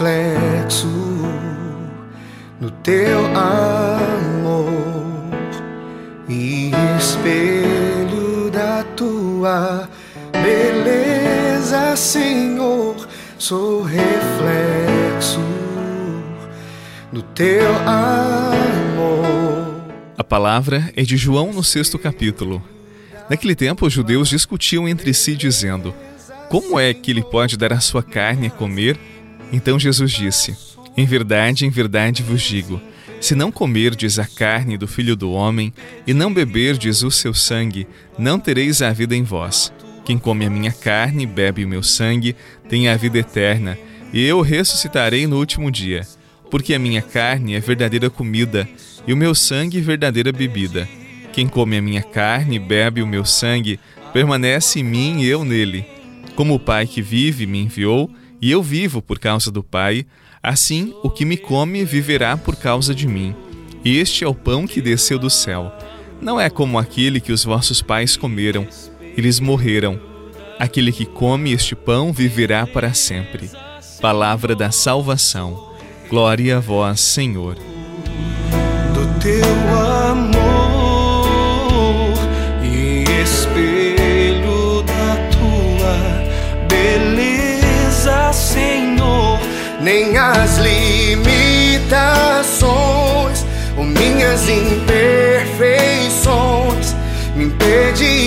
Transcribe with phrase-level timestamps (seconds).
[0.00, 0.88] reflexo
[2.58, 4.72] no teu amor
[6.26, 9.86] e espelho da tua
[10.32, 12.96] beleza, Senhor.
[13.38, 15.40] Sou reflexo
[17.12, 18.70] do teu amor.
[20.16, 22.62] A palavra é de João no sexto capítulo.
[23.28, 25.94] Naquele tempo, os judeus discutiam entre si, dizendo:
[26.48, 28.98] Como é que ele pode dar a sua carne a comer?
[29.52, 30.56] Então Jesus disse:
[30.96, 32.80] Em verdade, em verdade vos digo:
[33.20, 35.72] se não comerdes a carne do filho do homem
[36.06, 37.86] e não beberdes o seu sangue,
[38.18, 39.72] não tereis a vida em vós.
[40.04, 42.34] Quem come a minha carne e bebe o meu sangue
[42.68, 43.78] tem a vida eterna,
[44.12, 46.06] e eu ressuscitarei no último dia.
[46.50, 48.68] Porque a minha carne é verdadeira comida
[49.06, 50.88] e o meu sangue verdadeira bebida.
[51.32, 53.78] Quem come a minha carne e bebe o meu sangue
[54.12, 55.84] permanece em mim e eu nele.
[56.34, 60.06] Como o Pai que vive me enviou, e eu vivo por causa do Pai,
[60.42, 63.34] assim o que me come viverá por causa de mim.
[63.84, 65.72] Este é o pão que desceu do céu.
[66.20, 68.66] Não é como aquele que os vossos pais comeram,
[69.16, 70.00] eles morreram.
[70.58, 73.50] Aquele que come este pão viverá para sempre.
[74.00, 75.70] Palavra da salvação.
[76.08, 77.54] Glória a vós, Senhor.
[77.54, 80.39] Do teu amor
[89.80, 96.96] nem as limitações ou minhas imperfeições
[97.34, 98.19] me impedirão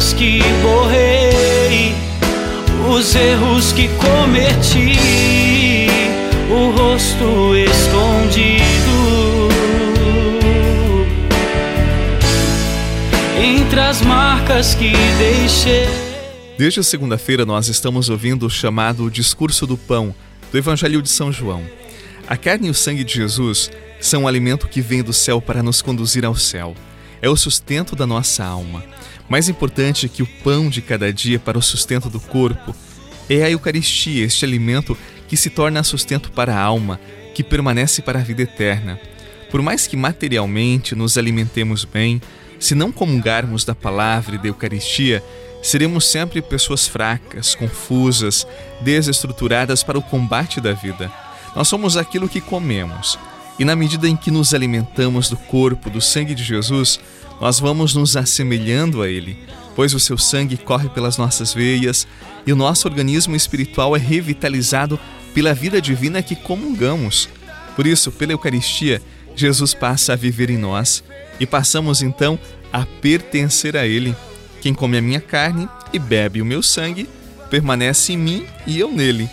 [0.00, 1.94] pinturas que borrei
[2.88, 4.96] Os erros que cometi
[6.50, 8.60] O rosto escondido
[13.38, 15.88] Entre as marcas que deixei
[16.58, 20.14] Desde a segunda-feira, nós estamos ouvindo o chamado Discurso do Pão
[20.52, 21.62] do Evangelho de São João.
[22.28, 25.62] A carne e o sangue de Jesus são um alimento que vem do céu para
[25.62, 26.74] nos conduzir ao céu.
[27.22, 28.82] É o sustento da nossa alma.
[29.28, 32.74] Mais importante que o pão de cada dia para o sustento do corpo
[33.28, 34.96] é a Eucaristia, este alimento
[35.28, 36.98] que se torna sustento para a alma,
[37.34, 38.98] que permanece para a vida eterna.
[39.50, 42.20] Por mais que materialmente nos alimentemos bem,
[42.58, 45.22] se não comungarmos da palavra e da Eucaristia,
[45.62, 48.46] seremos sempre pessoas fracas, confusas,
[48.80, 51.12] desestruturadas para o combate da vida.
[51.54, 53.18] Nós somos aquilo que comemos.
[53.60, 56.98] E na medida em que nos alimentamos do corpo, do sangue de Jesus,
[57.38, 59.36] nós vamos nos assemelhando a Ele,
[59.76, 62.08] pois o seu sangue corre pelas nossas veias
[62.46, 64.98] e o nosso organismo espiritual é revitalizado
[65.34, 67.28] pela vida divina que comungamos.
[67.76, 69.02] Por isso, pela Eucaristia,
[69.36, 71.04] Jesus passa a viver em nós
[71.38, 72.38] e passamos então
[72.72, 74.16] a pertencer a Ele.
[74.62, 77.06] Quem come a minha carne e bebe o meu sangue
[77.50, 79.28] permanece em mim e eu nele.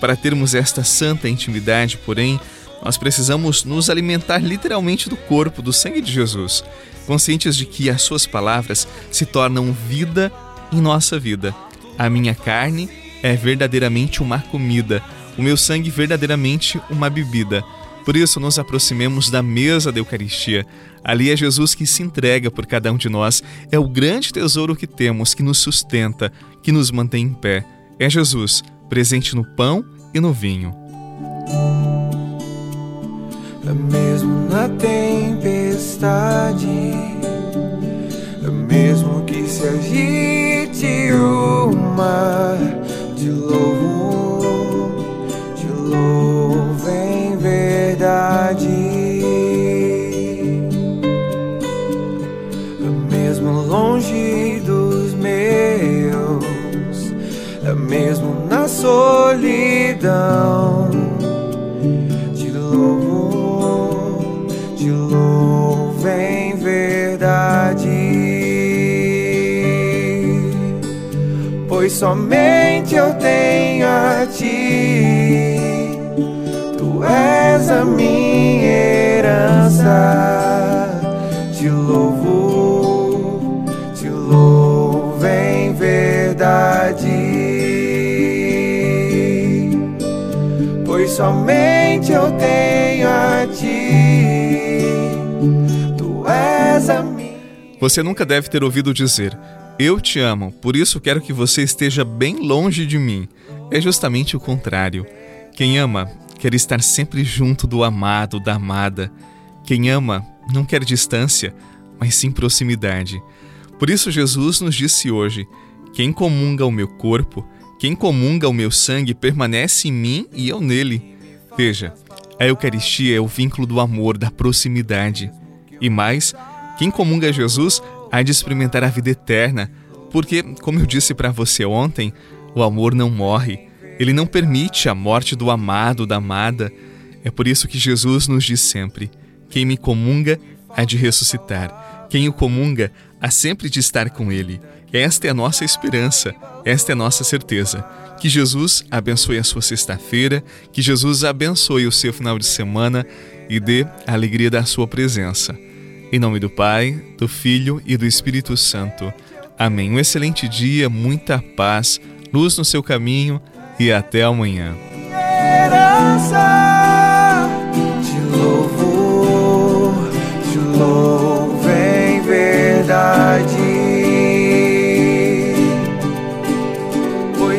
[0.00, 2.40] Para termos esta santa intimidade, porém,
[2.82, 6.64] nós precisamos nos alimentar literalmente do corpo, do sangue de Jesus,
[7.06, 10.32] conscientes de que as suas palavras se tornam vida
[10.72, 11.54] em nossa vida.
[11.98, 12.88] A minha carne
[13.22, 15.02] é verdadeiramente uma comida,
[15.36, 17.64] o meu sangue verdadeiramente uma bebida.
[18.04, 20.64] Por isso, nos aproximemos da mesa da Eucaristia.
[21.02, 23.42] Ali é Jesus que se entrega por cada um de nós.
[23.70, 26.32] É o grande tesouro que temos, que nos sustenta,
[26.62, 27.64] que nos mantém em pé.
[27.98, 30.72] É Jesus, presente no pão e no vinho.
[33.68, 36.06] É mesmo na tempestade,
[38.44, 42.56] é mesmo que se agite o mar
[43.16, 44.92] de louvo,
[45.56, 48.68] de louvo em verdade.
[52.80, 56.44] É mesmo longe dos meus,
[57.88, 59.66] mesmo na solidão.
[71.86, 75.56] Pois somente eu tenho a ti.
[76.76, 78.66] Tu és a minha
[79.20, 80.90] herança.
[81.56, 87.06] Te louvo, te louvo em verdade.
[90.84, 94.80] Pois somente eu tenho a ti.
[95.96, 97.36] Tu és a minha.
[97.78, 99.38] Você nunca deve ter ouvido dizer:
[99.78, 103.28] Eu te amo, por isso quero que você esteja bem longe de mim.
[103.70, 105.06] É justamente o contrário.
[105.54, 109.12] Quem ama quer estar sempre junto do amado, da amada.
[109.64, 111.54] Quem ama não quer distância,
[112.00, 113.20] mas sim proximidade.
[113.78, 115.46] Por isso, Jesus nos disse hoje:
[115.92, 117.46] Quem comunga o meu corpo,
[117.78, 121.16] quem comunga o meu sangue, permanece em mim e eu nele.
[121.54, 121.92] Veja,
[122.40, 125.30] a Eucaristia é o vínculo do amor, da proximidade.
[125.80, 126.34] E mais,
[126.78, 127.82] quem comunga Jesus
[128.16, 129.70] há de experimentar a vida eterna,
[130.10, 132.12] porque, como eu disse para você ontem,
[132.54, 133.68] o amor não morre.
[133.98, 136.72] Ele não permite a morte do amado, da amada.
[137.22, 139.10] É por isso que Jesus nos diz sempre:
[139.50, 140.40] quem me comunga
[140.70, 142.06] há de ressuscitar.
[142.08, 142.90] Quem o comunga
[143.20, 144.60] há sempre de estar com ele.
[144.92, 146.34] Esta é a nossa esperança,
[146.64, 147.84] esta é a nossa certeza.
[148.18, 150.42] Que Jesus abençoe a sua sexta-feira,
[150.72, 153.04] que Jesus abençoe o seu final de semana
[153.50, 155.54] e dê a alegria da sua presença.
[156.12, 159.12] Em nome do Pai, do Filho e do Espírito Santo.
[159.58, 159.90] Amém.
[159.90, 162.00] Um excelente dia, muita paz,
[162.32, 163.40] luz no seu caminho
[163.78, 164.74] e até amanhã.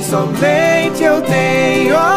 [0.10, 2.17] Somente eu tenho